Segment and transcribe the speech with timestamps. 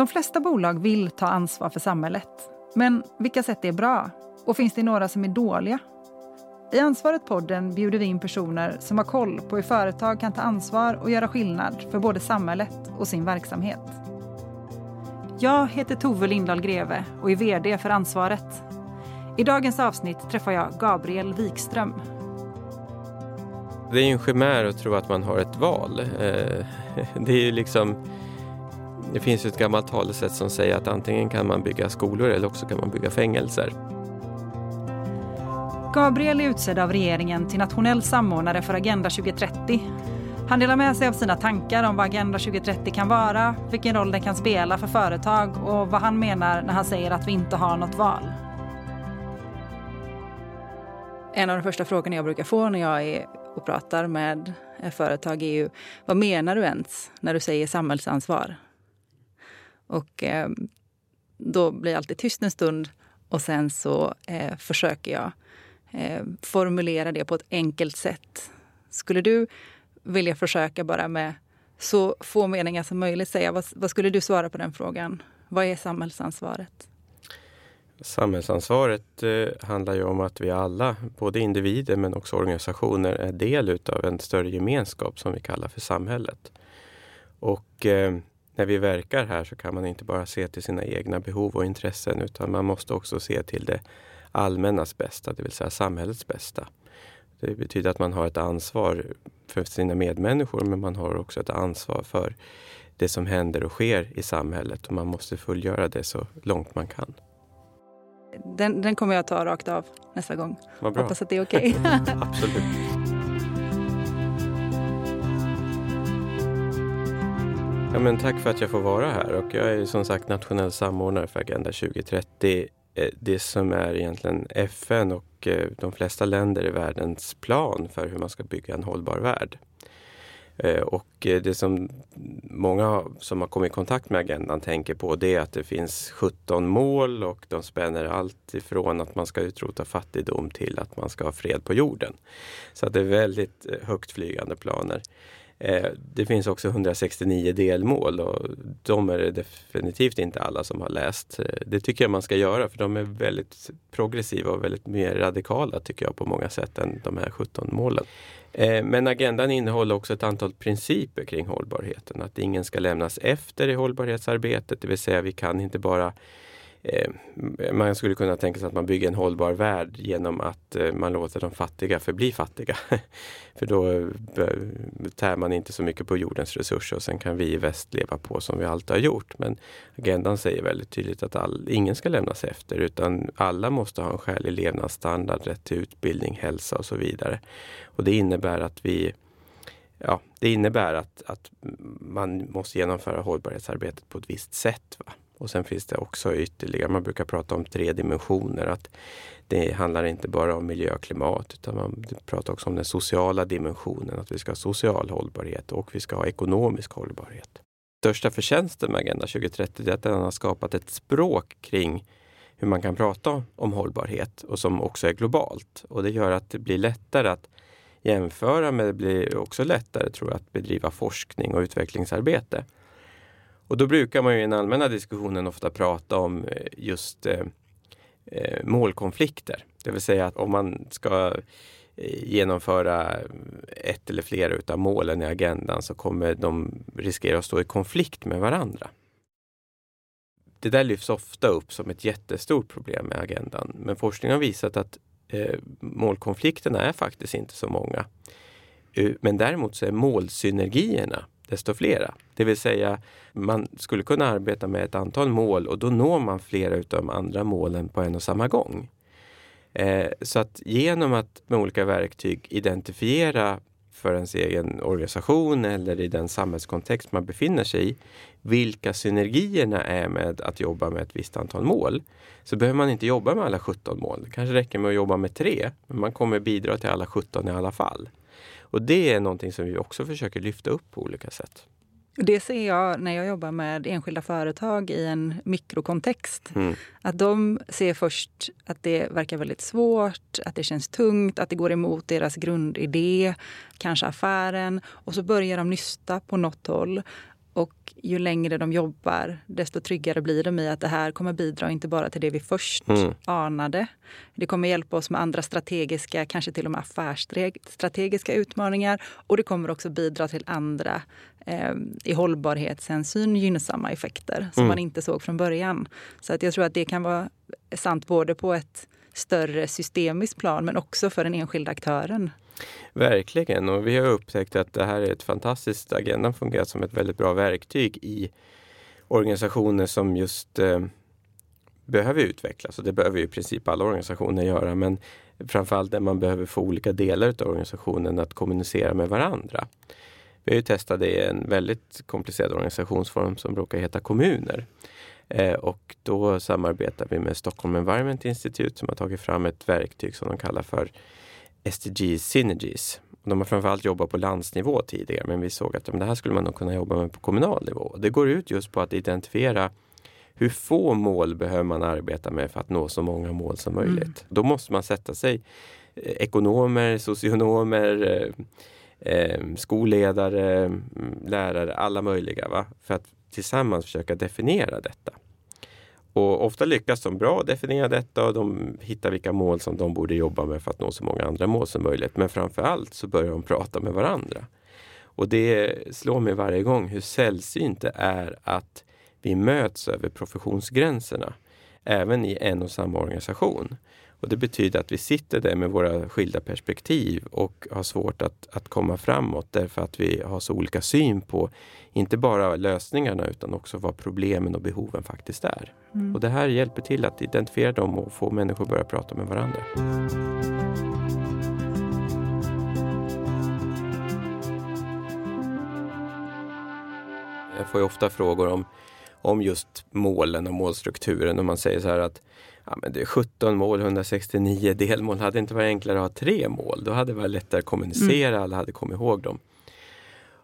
[0.00, 2.28] De flesta bolag vill ta ansvar för samhället.
[2.74, 4.10] Men vilka sätt är bra?
[4.46, 5.78] Och finns det några som är dåliga?
[6.72, 10.94] I Ansvaret-podden bjuder vi in personer som har koll på hur företag kan ta ansvar
[10.94, 13.80] och göra skillnad för både samhället och sin verksamhet.
[15.38, 18.62] Jag heter Tove Lindahl Greve och är VD för Ansvaret.
[19.36, 21.94] I dagens avsnitt träffar jag Gabriel Wikström.
[23.92, 26.00] Det är en chimär att tro att man har ett val.
[26.00, 26.06] Eh,
[27.20, 27.96] det är ju liksom
[29.12, 32.46] det finns ju ett gammalt talesätt som säger att antingen kan man bygga skolor eller
[32.46, 33.72] också kan man bygga fängelser.
[35.94, 39.80] Gabriel är utsedd av regeringen till nationell samordnare för Agenda 2030.
[40.48, 44.10] Han delar med sig av sina tankar om vad Agenda 2030 kan vara, vilken roll
[44.10, 47.56] den kan spela för företag och vad han menar när han säger att vi inte
[47.56, 48.22] har något val.
[51.34, 54.52] En av de första frågorna jag brukar få när jag är och pratar med
[54.92, 55.68] företag är ju
[56.06, 58.56] vad menar du ens när du säger samhällsansvar?
[59.90, 60.48] Och eh,
[61.38, 62.88] då blir jag alltid tyst en stund
[63.28, 65.32] och sen så eh, försöker jag
[65.90, 68.50] eh, formulera det på ett enkelt sätt.
[68.90, 69.46] Skulle du
[70.02, 71.34] vilja försöka bara med
[71.78, 75.22] så få meningar som möjligt säga vad, vad skulle du svara på den frågan?
[75.48, 76.88] Vad är samhällsansvaret?
[78.00, 83.68] Samhällsansvaret eh, handlar ju om att vi alla, både individer men också organisationer, är del
[83.68, 86.52] utav en större gemenskap som vi kallar för samhället.
[87.40, 88.18] Och eh,
[88.60, 91.64] när vi verkar här så kan man inte bara se till sina egna behov och
[91.64, 93.80] intressen utan man måste också se till det
[94.32, 96.68] allmännas bästa, det vill säga samhällets bästa.
[97.40, 99.04] Det betyder att man har ett ansvar
[99.46, 102.36] för sina medmänniskor men man har också ett ansvar för
[102.96, 106.86] det som händer och sker i samhället och man måste fullgöra det så långt man
[106.86, 107.14] kan.
[108.56, 110.56] Den, den kommer jag ta rakt av nästa gång.
[110.80, 111.76] Hoppas att det är okej.
[111.78, 112.14] Okay.
[112.20, 112.99] Absolut.
[117.92, 120.72] Ja, men tack för att jag får vara här och jag är som sagt nationell
[120.72, 122.68] samordnare för Agenda 2030.
[122.94, 128.08] Eh, det som är egentligen FN och eh, de flesta länder i världens plan för
[128.08, 129.58] hur man ska bygga en hållbar värld.
[130.56, 131.88] Eh, och det som
[132.42, 136.10] många som har kommit i kontakt med agendan tänker på det är att det finns
[136.10, 141.08] 17 mål och de spänner allt ifrån att man ska utrota fattigdom till att man
[141.08, 142.16] ska ha fred på jorden.
[142.72, 145.02] Så det är väldigt högt flygande planer.
[145.62, 148.46] Eh, det finns också 169 delmål och
[148.82, 151.38] de är det definitivt inte alla som har läst.
[151.38, 155.14] Eh, det tycker jag man ska göra för de är väldigt progressiva och väldigt mer
[155.14, 158.04] radikala tycker jag på många sätt än de här 17 målen.
[158.52, 162.22] Eh, men agendan innehåller också ett antal principer kring hållbarheten.
[162.22, 166.12] Att ingen ska lämnas efter i hållbarhetsarbetet, det vill säga vi kan inte bara
[166.82, 167.10] Eh,
[167.72, 171.12] man skulle kunna tänka sig att man bygger en hållbar värld genom att eh, man
[171.12, 172.76] låter de fattiga förbli fattiga.
[173.54, 174.48] För då eh,
[175.14, 178.18] tär man inte så mycket på jordens resurser och sen kan vi i väst leva
[178.18, 179.38] på som vi alltid har gjort.
[179.38, 179.56] Men
[179.98, 184.18] agendan säger väldigt tydligt att all, ingen ska lämnas efter utan alla måste ha en
[184.18, 187.40] skälig levnadsstandard, rätt till utbildning, hälsa och så vidare.
[187.84, 189.12] Och det innebär att vi
[190.02, 191.50] Ja, det innebär att, att
[192.00, 194.98] man måste genomföra hållbarhetsarbetet på ett visst sätt.
[195.06, 195.12] Va?
[195.40, 198.66] Och sen finns det också ytterligare, man brukar prata om tre dimensioner.
[198.66, 198.88] Att
[199.48, 203.44] det handlar inte bara om miljö och klimat utan man pratar också om den sociala
[203.44, 204.20] dimensionen.
[204.20, 207.58] Att vi ska ha social hållbarhet och vi ska ha ekonomisk hållbarhet.
[208.04, 212.04] Största förtjänsten med Agenda 2030 är att den har skapat ett språk kring
[212.56, 215.84] hur man kan prata om hållbarhet och som också är globalt.
[215.88, 217.48] Och det gör att det blir lättare att
[218.02, 222.64] jämföra men det blir också lättare tror jag att bedriva forskning och utvecklingsarbete.
[223.70, 227.40] Och då brukar man ju i den allmänna diskussionen ofta prata om eh, just eh,
[228.26, 229.64] eh, målkonflikter.
[229.84, 231.34] Det vill säga att om man ska
[231.96, 233.16] eh, genomföra
[233.76, 238.24] ett eller flera utav målen i agendan så kommer de riskera att stå i konflikt
[238.24, 238.90] med varandra.
[240.60, 243.72] Det där lyfts ofta upp som ett jättestort problem med agendan.
[243.74, 244.98] Men forskning har visat att
[245.28, 248.04] eh, målkonflikterna är faktiskt inte så många.
[249.20, 252.14] Men däremot så är målsynergierna desto flera.
[252.34, 252.98] Det vill säga
[253.32, 257.10] man skulle kunna arbeta med ett antal mål och då når man flera utav de
[257.10, 258.88] andra målen på en och samma gång.
[259.72, 263.60] Eh, så att genom att med olika verktyg identifiera
[263.92, 267.96] för ens egen organisation eller i den samhällskontext man befinner sig i
[268.42, 272.02] vilka synergierna är med att jobba med ett visst antal mål.
[272.44, 274.22] Så behöver man inte jobba med alla 17 mål.
[274.24, 277.48] Det kanske räcker med att jobba med tre, men man kommer bidra till alla 17
[277.48, 278.08] i alla fall.
[278.70, 281.66] Och det är någonting som vi också försöker lyfta upp på olika sätt.
[282.16, 286.52] Det ser jag när jag jobbar med enskilda företag i en mikrokontext.
[286.54, 286.74] Mm.
[287.02, 291.56] Att de ser först att det verkar väldigt svårt, att det känns tungt, att det
[291.56, 293.34] går emot deras grundidé,
[293.78, 294.80] kanske affären.
[294.86, 297.02] Och så börjar de nysta på något håll.
[297.60, 301.70] Och ju längre de jobbar, desto tryggare blir de i att det här kommer bidra
[301.70, 303.14] inte bara till det vi först mm.
[303.24, 303.86] anade.
[304.34, 309.02] Det kommer hjälpa oss med andra strategiska, kanske till och med affärsstrategiska utmaningar.
[309.26, 311.02] Och det kommer också bidra till andra
[311.46, 311.74] eh,
[312.04, 314.68] i hållbarhetshänsyn gynnsamma effekter som mm.
[314.68, 315.88] man inte såg från början.
[316.20, 317.30] Så att jag tror att det kan vara
[317.74, 322.30] sant både på ett större systemiskt plan men också för den enskilda aktören.
[322.92, 326.92] Verkligen och vi har upptäckt att det här är ett fantastiskt, agendan fungerar som ett
[326.92, 328.30] väldigt bra verktyg i
[329.08, 330.80] organisationer som just eh,
[331.84, 334.98] behöver utvecklas och det behöver ju i princip alla organisationer göra men
[335.48, 339.66] framförallt där man behöver få olika delar av organisationen att kommunicera med varandra.
[340.44, 344.66] Vi har ju testat det i en väldigt komplicerad organisationsform som råkar heta kommuner.
[345.28, 350.16] Eh, och då samarbetar vi med Stockholm Environment Institute som har tagit fram ett verktyg
[350.16, 350.90] som de kallar för
[351.64, 353.00] SDG Synergies.
[353.24, 356.44] De har framförallt jobbat på landsnivå tidigare men vi såg att det här skulle man
[356.44, 357.96] nog kunna jobba med på kommunal nivå.
[357.98, 359.70] Det går ut just på att identifiera
[360.34, 364.02] hur få mål behöver man arbeta med för att nå så många mål som möjligt.
[364.02, 364.28] Mm.
[364.28, 365.42] Då måste man sätta sig
[365.94, 368.22] eh, ekonomer, socionomer,
[369.00, 370.72] eh, eh, skolledare,
[371.26, 372.66] lärare, alla möjliga va?
[372.82, 375.12] för att tillsammans försöka definiera detta.
[376.12, 380.14] Och ofta lyckas de bra definiera detta och de hittar vilka mål som de borde
[380.14, 382.16] jobba med för att nå så många andra mål som möjligt.
[382.16, 384.46] Men framför allt så börjar de prata med varandra.
[385.02, 388.84] Och det slår mig varje gång hur sällsynt det är att
[389.22, 391.34] vi möts över professionsgränserna.
[391.84, 393.76] Även i en och samma organisation.
[394.20, 398.48] Och Det betyder att vi sitter där med våra skilda perspektiv och har svårt att,
[398.52, 401.50] att komma framåt därför att vi har så olika syn på
[401.92, 405.72] inte bara lösningarna utan också vad problemen och behoven faktiskt är.
[405.94, 406.14] Mm.
[406.14, 409.26] Och Det här hjälper till att identifiera dem och få människor att börja prata med
[409.26, 409.60] varandra.
[417.58, 418.64] Jag får ofta frågor om,
[419.22, 422.22] om just målen och målstrukturen och man säger så här att
[422.64, 425.18] ja, men det är 17 mål, 169 delmål.
[425.18, 426.84] Hade det inte varit enklare att ha tre mål?
[426.84, 428.42] Då hade det varit lättare att kommunicera, mm.
[428.42, 429.38] alla hade kommit ihåg dem.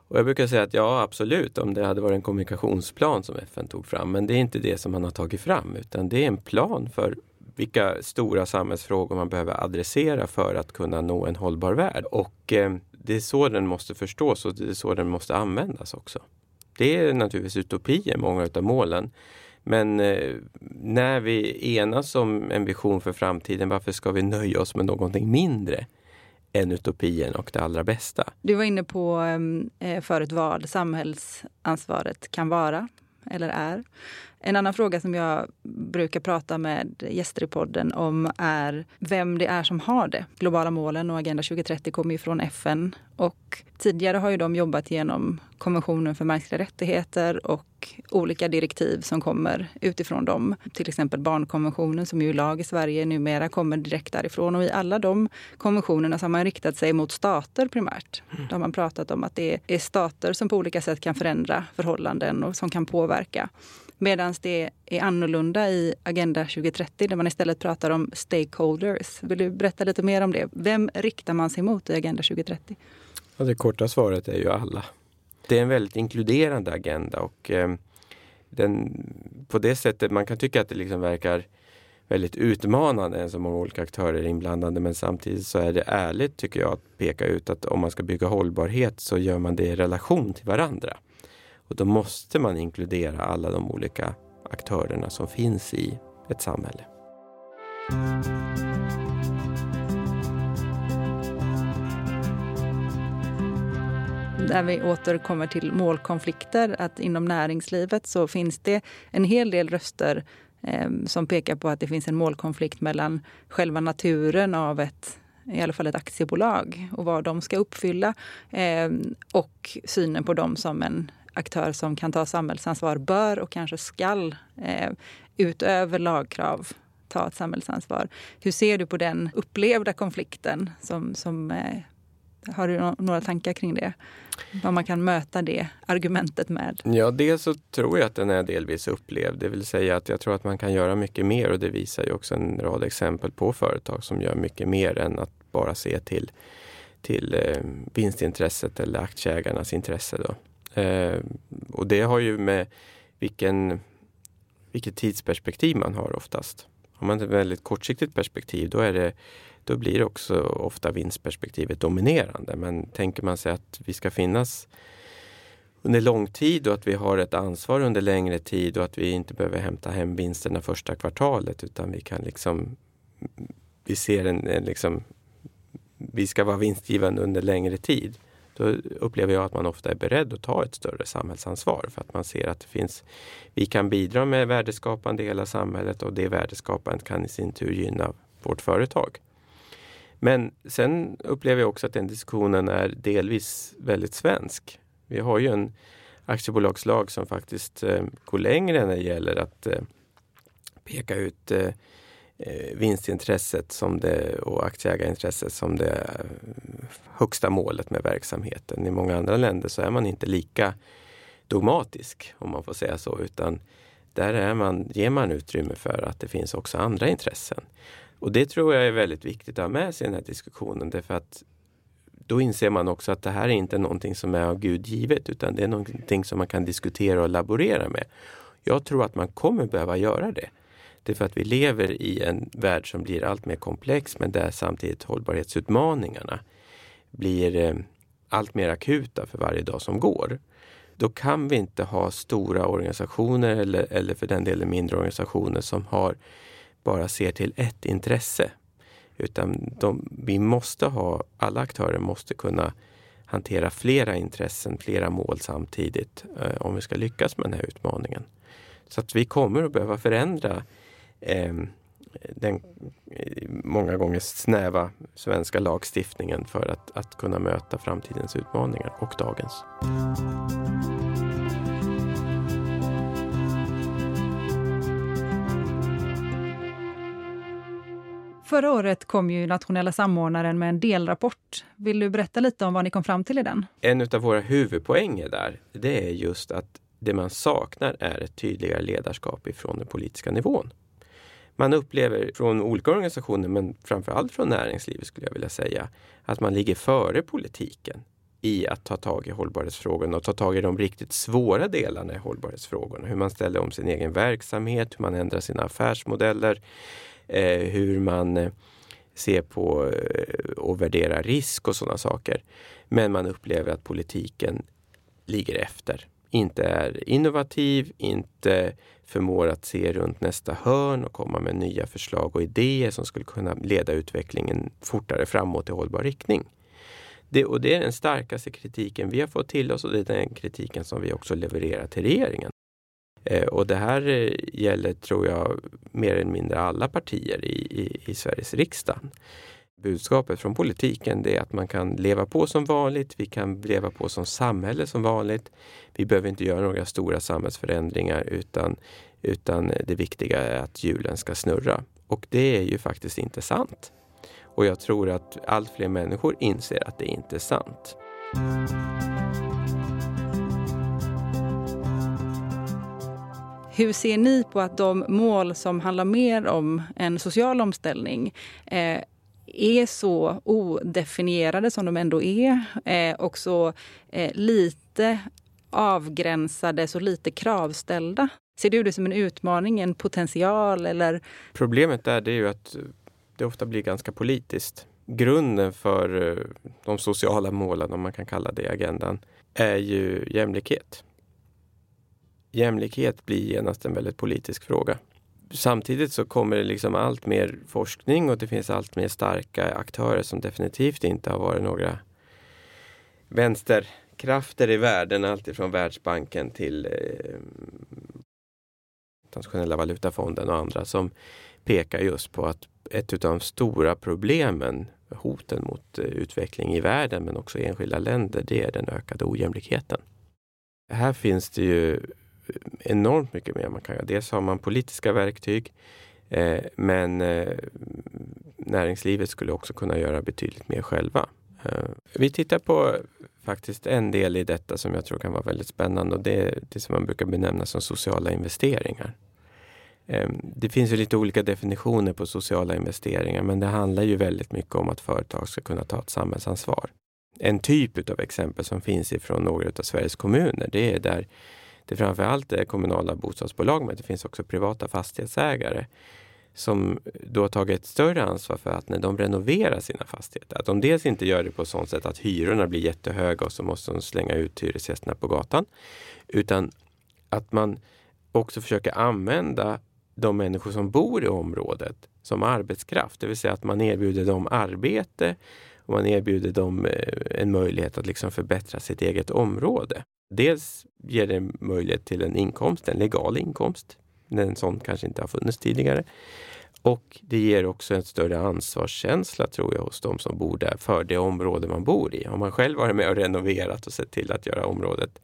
[0.08, 3.68] Och jag brukar säga att ja, absolut, om det hade varit en kommunikationsplan som FN
[3.68, 4.12] tog fram.
[4.12, 6.88] Men det är inte det som man har tagit fram, utan det är en plan
[6.94, 7.16] för
[7.56, 12.04] vilka stora samhällsfrågor man behöver adressera för att kunna nå en hållbar värld.
[12.04, 15.94] Och eh, det är så den måste förstås och det är så den måste användas
[15.94, 16.18] också.
[16.78, 19.10] Det är naturligtvis utopier, många av målen.
[19.62, 20.34] Men eh,
[20.80, 25.30] när vi enas om en vision för framtiden, varför ska vi nöja oss med någonting
[25.30, 25.86] mindre
[26.52, 28.24] än utopien och det allra bästa?
[28.42, 29.20] Du var inne på
[29.78, 32.88] eh, förut vad samhällsansvaret kan vara
[33.30, 33.84] eller är.
[34.46, 39.46] En annan fråga som jag brukar prata med gäster i podden om är vem det
[39.46, 40.24] är som har det.
[40.38, 44.90] Globala målen och Agenda 2030 kommer ju från FN och tidigare har ju de jobbat
[44.90, 47.66] genom konventionen för mänskliga rättigheter och
[48.10, 50.54] olika direktiv som kommer utifrån dem.
[50.72, 54.54] Till exempel barnkonventionen som ju är lag i Sverige numera kommer direkt därifrån.
[54.54, 58.22] Och i alla de konventionerna så har man riktat sig mot stater primärt.
[58.34, 58.46] Mm.
[58.48, 61.64] Då har man pratat om att det är stater som på olika sätt kan förändra
[61.76, 63.48] förhållanden och som kan påverka.
[63.98, 69.22] Medan det är annorlunda i Agenda 2030 där man istället pratar om stakeholders.
[69.22, 70.48] Vill du berätta lite mer om det?
[70.52, 72.76] Vem riktar man sig mot i Agenda 2030?
[73.36, 74.84] Ja, det korta svaret är ju alla.
[75.48, 77.74] Det är en väldigt inkluderande agenda och eh,
[78.50, 79.02] den,
[79.48, 81.46] på det sättet, man kan tycka att det liksom verkar
[82.08, 86.36] väldigt utmanande när så många olika aktörer är inblandade men samtidigt så är det ärligt
[86.36, 89.66] tycker jag att peka ut att om man ska bygga hållbarhet så gör man det
[89.66, 90.96] i relation till varandra.
[91.68, 94.14] Och då måste man inkludera alla de olika
[94.50, 95.98] aktörerna som finns i
[96.30, 96.84] ett samhälle.
[104.48, 110.24] Där vi återkommer till målkonflikter, att inom näringslivet så finns det en hel del röster
[110.62, 115.18] eh, som pekar på att det finns en målkonflikt mellan själva naturen av ett
[115.52, 118.14] i alla fall ett aktiebolag och vad de ska uppfylla
[118.50, 118.90] eh,
[119.32, 124.36] och synen på dem som en aktör som kan ta samhällsansvar bör och kanske skall
[124.62, 124.90] eh,
[125.36, 126.68] utöver lagkrav
[127.08, 128.08] ta ett samhällsansvar.
[128.40, 130.70] Hur ser du på den upplevda konflikten?
[130.80, 131.78] Som, som, eh,
[132.54, 133.92] har du några tankar kring det?
[134.62, 136.80] Vad man kan möta det argumentet med?
[136.84, 139.38] Ja, dels så tror jag att den är delvis upplevd.
[139.38, 142.04] Det vill säga att jag tror att man kan göra mycket mer och det visar
[142.04, 146.00] ju också en rad exempel på företag som gör mycket mer än att bara se
[146.00, 146.32] till,
[147.02, 147.62] till eh,
[147.94, 150.16] vinstintresset eller aktieägarnas intresse.
[150.16, 150.34] Då.
[150.76, 151.20] Eh,
[151.72, 152.66] och det har ju med
[153.18, 153.80] vilken,
[154.72, 156.66] vilket tidsperspektiv man har oftast.
[156.92, 159.12] Har man ett väldigt kortsiktigt perspektiv då, är det,
[159.64, 162.56] då blir också ofta vinstperspektivet dominerande.
[162.56, 164.68] Men tänker man sig att vi ska finnas
[165.82, 169.10] under lång tid och att vi har ett ansvar under längre tid och att vi
[169.10, 172.76] inte behöver hämta hem vinsterna första kvartalet utan vi kan liksom
[173.84, 175.04] vi ser en, en liksom
[175.96, 178.18] vi ska vara vinstgivande under längre tid.
[178.56, 178.64] Då
[179.00, 182.24] upplever jag att man ofta är beredd att ta ett större samhällsansvar för att man
[182.24, 183.04] ser att det finns,
[183.54, 187.72] vi kan bidra med värdeskapande i hela samhället och det värdeskapandet kan i sin tur
[187.72, 189.18] gynna vårt företag.
[190.18, 194.78] Men sen upplever jag också att den diskussionen är delvis väldigt svensk.
[195.06, 195.72] Vi har ju en
[196.24, 199.80] aktiebolagslag som faktiskt eh, går längre när det gäller att eh,
[200.84, 201.68] peka ut eh,
[202.38, 206.24] Eh, vinstintresset som det, och aktieägarintresset som det eh,
[207.04, 208.86] högsta målet med verksamheten.
[208.86, 210.74] I många andra länder så är man inte lika
[211.46, 213.60] dogmatisk, om man får säga så, utan
[214.12, 217.64] där är man, ger man utrymme för att det finns också andra intressen.
[218.18, 220.90] Och det tror jag är väldigt viktigt att ha med sig i den här diskussionen
[220.90, 221.42] därför att
[222.26, 225.28] då inser man också att det här är inte någonting som är av Gud givet
[225.28, 228.04] utan det är någonting som man kan diskutera och laborera med.
[228.64, 230.48] Jag tror att man kommer behöva göra det.
[231.06, 234.32] Det är för att vi lever i en värld som blir allt mer komplex men
[234.32, 236.40] där samtidigt hållbarhetsutmaningarna
[237.10, 237.74] blir eh,
[238.28, 240.38] allt mer akuta för varje dag som går.
[240.96, 245.86] Då kan vi inte ha stora organisationer eller, eller för den delen mindre organisationer som
[245.86, 246.16] har
[246.84, 248.50] bara ser till ett intresse.
[249.16, 252.72] Utan de, vi måste ha, alla aktörer måste kunna
[253.26, 258.22] hantera flera intressen, flera mål samtidigt eh, om vi ska lyckas med den här utmaningen.
[258.88, 260.62] Så att vi kommer att behöva förändra
[261.20, 261.54] eh,
[262.36, 262.60] den
[263.48, 269.64] många gånger snäva svenska lagstiftningen för att, att kunna möta framtidens utmaningar och dagens.
[278.44, 281.64] Förra året kom ju nationella samordnaren med en delrapport.
[281.76, 283.66] Vill du berätta lite om vad ni kom fram till i den?
[283.80, 288.82] En av våra huvudpoänger där, det är just att det man saknar är ett tydligare
[288.82, 290.72] ledarskap ifrån den politiska nivån.
[291.56, 295.88] Man upplever från olika organisationer, men framförallt från näringslivet skulle jag vilja säga,
[296.24, 298.00] att man ligger före politiken
[298.40, 302.18] i att ta tag i hållbarhetsfrågorna och ta tag i de riktigt svåra delarna i
[302.18, 303.08] hållbarhetsfrågorna.
[303.08, 306.62] Hur man ställer om sin egen verksamhet, hur man ändrar sina affärsmodeller,
[307.28, 308.52] eh, hur man eh,
[309.14, 312.42] ser på eh, och värderar risk och sådana saker.
[312.88, 314.62] Men man upplever att politiken
[315.26, 316.06] ligger efter.
[316.30, 318.72] Inte är innovativ, inte
[319.06, 323.24] förmår att se runt nästa hörn och komma med nya förslag och idéer som skulle
[323.24, 326.44] kunna leda utvecklingen fortare framåt i hållbar riktning.
[327.28, 330.04] Det, och det är den starkaste kritiken vi har fått till oss och det är
[330.04, 332.50] den kritiken som vi också levererar till regeringen.
[333.24, 335.60] Eh, och det här eh, gäller, tror jag,
[335.92, 338.98] mer eller mindre alla partier i, i, i Sveriges riksdag.
[339.82, 344.08] Budskapet från politiken är att man kan leva på som vanligt, vi kan leva på
[344.08, 345.50] som samhälle som vanligt.
[345.94, 348.76] Vi behöver inte göra några stora samhällsförändringar utan,
[349.22, 351.84] utan det viktiga är att hjulen ska snurra.
[352.06, 353.92] Och det är ju faktiskt inte sant.
[354.42, 357.96] Och jag tror att allt fler människor inser att det inte är sant.
[363.76, 368.34] Hur ser ni på att de mål som handlar mer om en social omställning
[368.66, 369.00] eh,
[369.62, 373.72] är så odefinierade som de ändå är eh, och så
[374.08, 375.18] eh, lite
[375.70, 378.28] avgränsade, så lite kravställda?
[378.58, 380.86] Ser du det som en utmaning, en potential?
[380.86, 381.20] Eller?
[381.52, 382.76] Problemet där det är ju att
[383.36, 384.86] det ofta blir ganska politiskt.
[385.06, 386.44] Grunden för eh,
[386.84, 389.18] de sociala målen, om man kan kalla det agendan,
[389.54, 391.04] är ju jämlikhet
[392.56, 394.98] jämlikhet blir genast en väldigt politisk fråga.
[395.50, 400.22] Samtidigt så kommer det liksom allt mer forskning och det finns allt mer starka aktörer
[400.22, 401.98] som definitivt inte har varit några
[403.28, 407.40] vänsterkrafter i världen, alltifrån Världsbanken till eh,
[409.24, 411.10] Internationella valutafonden och andra som
[411.64, 417.22] pekar just på att ett av de stora problemen, hoten mot eh, utveckling i världen
[417.24, 420.00] men också i enskilda länder, det är den ökade ojämlikheten.
[420.92, 422.00] Här finns det ju
[422.80, 424.04] enormt mycket mer man kan göra.
[424.04, 425.72] Dels har man politiska verktyg
[426.28, 427.58] eh, men eh,
[428.56, 431.28] näringslivet skulle också kunna göra betydligt mer själva.
[431.64, 432.96] Eh, vi tittar på
[433.44, 436.58] faktiskt en del i detta som jag tror kan vara väldigt spännande och det är
[436.68, 439.16] det som man brukar benämna som sociala investeringar.
[440.06, 444.52] Eh, det finns ju lite olika definitioner på sociala investeringar men det handlar ju väldigt
[444.52, 446.90] mycket om att företag ska kunna ta ett samhällsansvar.
[447.38, 451.26] En typ av exempel som finns ifrån några av Sveriges kommuner det är där
[451.86, 455.86] det framförallt är kommunala bostadsbolag men det finns också privata fastighetsägare
[456.54, 460.58] som eh, då har tagit ett större ansvar för att när de renoverar sina fastigheter,
[460.58, 463.62] att de dels inte gör det på sånt sätt att hyrorna blir jättehöga och så
[463.62, 465.64] måste de slänga ut hyresgästerna på gatan.
[466.28, 466.70] Utan
[467.28, 467.80] att man
[468.32, 469.80] också försöker använda
[470.14, 473.20] de människor som bor i området som arbetskraft.
[473.20, 475.36] Det vill säga att man erbjuder dem arbete
[475.86, 480.02] och man erbjuder dem eh, en möjlighet att liksom förbättra sitt eget område.
[480.30, 483.98] Dels ger det möjlighet till en inkomst, en legal inkomst.
[484.28, 486.04] En sån kanske inte har funnits tidigare.
[486.82, 491.04] Och det ger också en större ansvarskänsla tror jag hos de som bor där för
[491.04, 492.26] det område man bor i.
[492.28, 495.18] Om man själv varit med och renoverat och sett till att göra området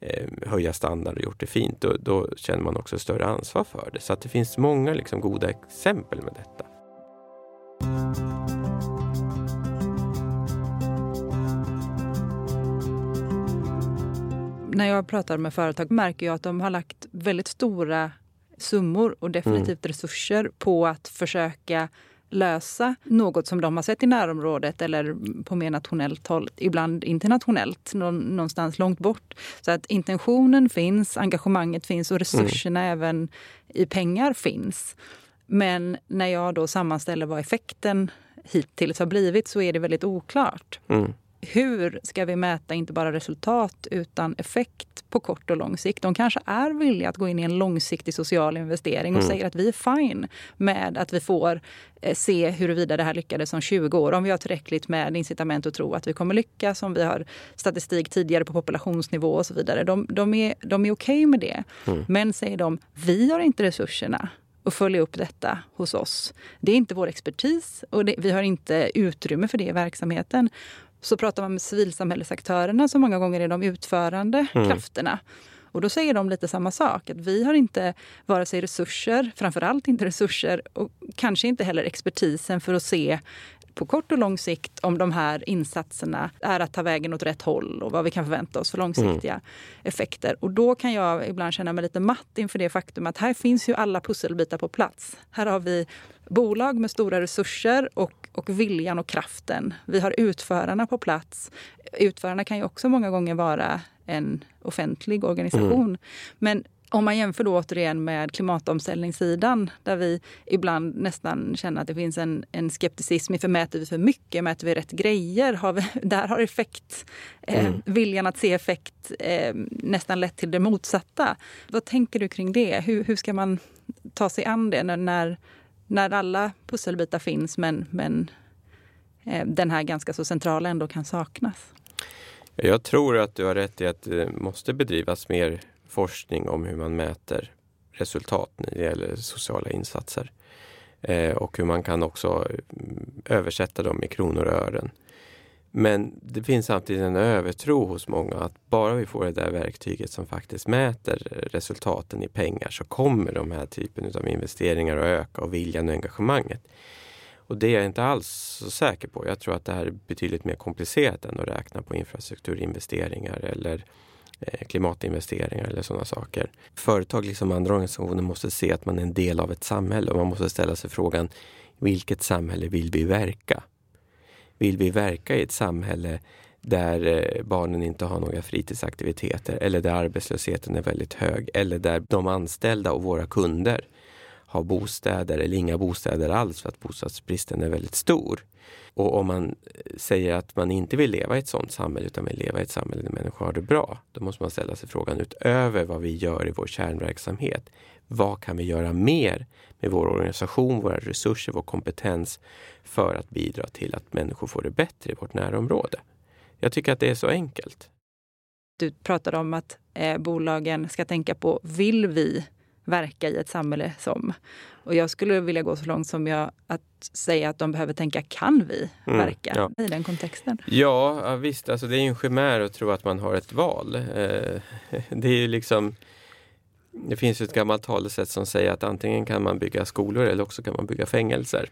[0.00, 3.90] eh, höja standard och gjort det fint, då, då, känner man också större ansvar för
[3.92, 4.00] det.
[4.00, 6.73] Så att det finns många liksom, goda exempel med detta.
[14.74, 18.10] När jag pratar med företag märker jag att de har lagt väldigt stora
[18.58, 19.92] summor och definitivt mm.
[19.92, 21.88] resurser på att försöka
[22.30, 27.94] lösa något som de har sett i närområdet eller på mer nationellt håll, ibland internationellt,
[27.94, 29.34] någonstans långt bort.
[29.60, 32.92] Så att intentionen finns, engagemanget finns och resurserna mm.
[32.92, 33.28] även
[33.68, 34.96] i pengar finns.
[35.46, 38.10] Men när jag då sammanställer vad effekten
[38.44, 40.80] hittills har blivit så är det väldigt oklart.
[40.88, 41.12] Mm
[41.44, 46.02] hur ska vi mäta inte bara resultat utan effekt på kort och lång sikt?
[46.02, 49.30] De kanske är villiga att gå in i en långsiktig social investering och mm.
[49.30, 51.60] säger att vi är fine med att vi får
[52.00, 54.12] eh, se huruvida det här lyckades om 20 år.
[54.12, 57.24] Om vi har tillräckligt med incitament att tro att vi kommer lyckas, om vi har
[57.54, 59.84] statistik tidigare på populationsnivå och så vidare.
[59.84, 61.64] De, de är, de är okej okay med det.
[61.86, 62.04] Mm.
[62.08, 64.28] Men säger de, vi har inte resurserna
[64.64, 66.34] och följa upp detta hos oss.
[66.60, 70.50] Det är inte vår expertis och det, vi har inte utrymme för det i verksamheten
[71.04, 74.68] så pratar man med civilsamhällesaktörerna som många gånger är de utförande mm.
[74.68, 75.18] krafterna.
[75.74, 77.94] Och då säger de lite samma sak, att vi har inte
[78.26, 83.18] vare sig resurser, framförallt inte resurser och kanske inte heller expertisen för att se
[83.74, 87.42] på kort och lång sikt om de här insatserna är att ta vägen åt rätt
[87.42, 89.44] håll och vad vi kan förvänta oss för långsiktiga mm.
[89.82, 90.36] effekter.
[90.40, 93.68] Och då kan jag ibland känna mig lite matt inför det faktum att här finns
[93.68, 95.16] ju alla pusselbitar på plats.
[95.30, 95.86] Här har vi
[96.28, 99.74] bolag med stora resurser och, och viljan och kraften.
[99.86, 101.50] Vi har utförarna på plats.
[101.92, 105.72] Utförarna kan ju också många gånger vara en offentlig organisation.
[105.72, 105.98] Mm.
[106.38, 111.94] Men om man jämför då återigen med klimatomställningssidan där vi ibland nästan känner att det
[111.94, 115.52] finns en, en skepticism inför mäter vi för mycket, mäter vi rätt grejer?
[115.52, 117.04] Har vi, där har effekt,
[117.42, 117.82] eh, mm.
[117.86, 121.36] viljan att se effekt eh, nästan lett till det motsatta.
[121.70, 122.80] Vad tänker du kring det?
[122.80, 123.58] Hur, hur ska man
[124.14, 125.38] ta sig an det när, när,
[125.86, 128.30] när alla pusselbitar finns men, men
[129.24, 131.72] eh, den här ganska så centrala ändå kan saknas?
[132.56, 135.60] Jag tror att du har rätt i att det måste bedrivas mer
[135.94, 137.50] forskning om hur man mäter
[137.92, 140.32] resultat när det gäller sociala insatser.
[141.02, 144.90] Eh, och hur man kan också mm, översätta dem i kronor och ören.
[145.70, 150.10] Men det finns samtidigt en övertro hos många att bara vi får det där verktyget
[150.10, 155.42] som faktiskt mäter resultaten i pengar så kommer de här typen av investeringar att öka
[155.42, 156.62] och viljan och engagemanget.
[157.46, 158.28] Och det är jag inte alls
[158.60, 159.26] så säker på.
[159.26, 163.76] Jag tror att det här är betydligt mer komplicerat än att räkna på infrastrukturinvesteringar eller
[163.76, 163.82] Eh,
[164.40, 166.50] Eh, klimatinvesteringar eller sådana saker.
[166.74, 170.16] Företag liksom andra organisationer måste se att man är en del av ett samhälle och
[170.16, 171.28] man måste ställa sig frågan
[171.78, 173.62] vilket samhälle vill vi verka?
[174.58, 176.20] Vill vi verka i ett samhälle
[176.60, 182.02] där eh, barnen inte har några fritidsaktiviteter eller där arbetslösheten är väldigt hög eller där
[182.08, 183.84] de anställda och våra kunder
[184.54, 188.44] ha bostäder eller inga bostäder alls för att bostadsbristen är väldigt stor.
[188.94, 192.24] Och om man eh, säger att man inte vill leva i ett sådant samhälle utan
[192.24, 193.98] vill leva i ett samhälle där människor har det bra.
[194.12, 197.70] Då måste man ställa sig frågan utöver vad vi gör i vår kärnverksamhet.
[198.06, 199.46] Vad kan vi göra mer
[199.80, 202.40] med vår organisation, våra resurser, vår kompetens
[202.84, 205.98] för att bidra till att människor får det bättre i vårt närområde?
[206.60, 207.90] Jag tycker att det är så enkelt.
[208.78, 212.44] Du pratade om att eh, bolagen ska tänka på, vill vi
[212.84, 214.32] verka i ett samhälle som.
[214.84, 218.22] Och jag skulle vilja gå så långt som jag att säga att de behöver tänka,
[218.22, 219.84] kan vi mm, verka ja.
[219.84, 220.58] i den kontexten?
[220.66, 223.94] Ja, visst, alltså det är ju en chimär att tro att man har ett val.
[223.94, 224.02] Eh,
[225.08, 225.94] det är ju liksom
[226.90, 230.62] det finns ett gammalt talesätt som säger att antingen kan man bygga skolor eller också
[230.62, 231.70] kan man bygga fängelser.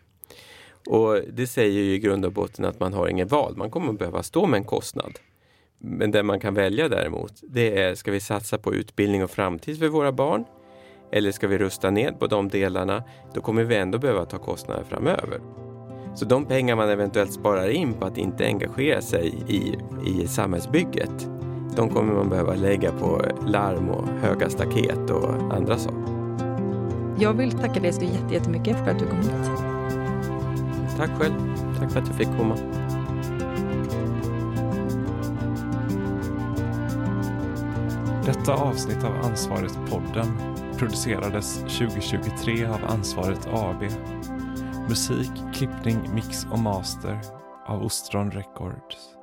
[0.87, 3.57] Och det säger ju i grund och botten att man har inget val.
[3.57, 5.19] Man kommer att behöva stå med en kostnad.
[5.79, 9.79] Men det man kan välja däremot, det är ska vi satsa på utbildning och framtid
[9.79, 10.45] för våra barn?
[11.13, 13.03] Eller ska vi rusta ned på de delarna,
[13.35, 15.41] då kommer vi ändå behöva ta kostnader framöver.
[16.15, 21.29] Så de pengar man eventuellt sparar in på att inte engagera sig i, i samhällsbygget,
[21.77, 26.03] de kommer man behöva lägga på larm och höga staket och andra saker.
[27.19, 29.63] jag vill tacka dig så jättemycket för att du kom hit.
[30.97, 31.35] Tack själv.
[31.79, 32.57] Tack för att jag fick komma.
[38.27, 40.52] Detta avsnitt av Ansvaret-podden
[40.83, 43.83] producerades 2023 av Ansvaret AB.
[44.89, 47.21] Musik, klippning, mix och master
[47.67, 49.22] av Ostron Records.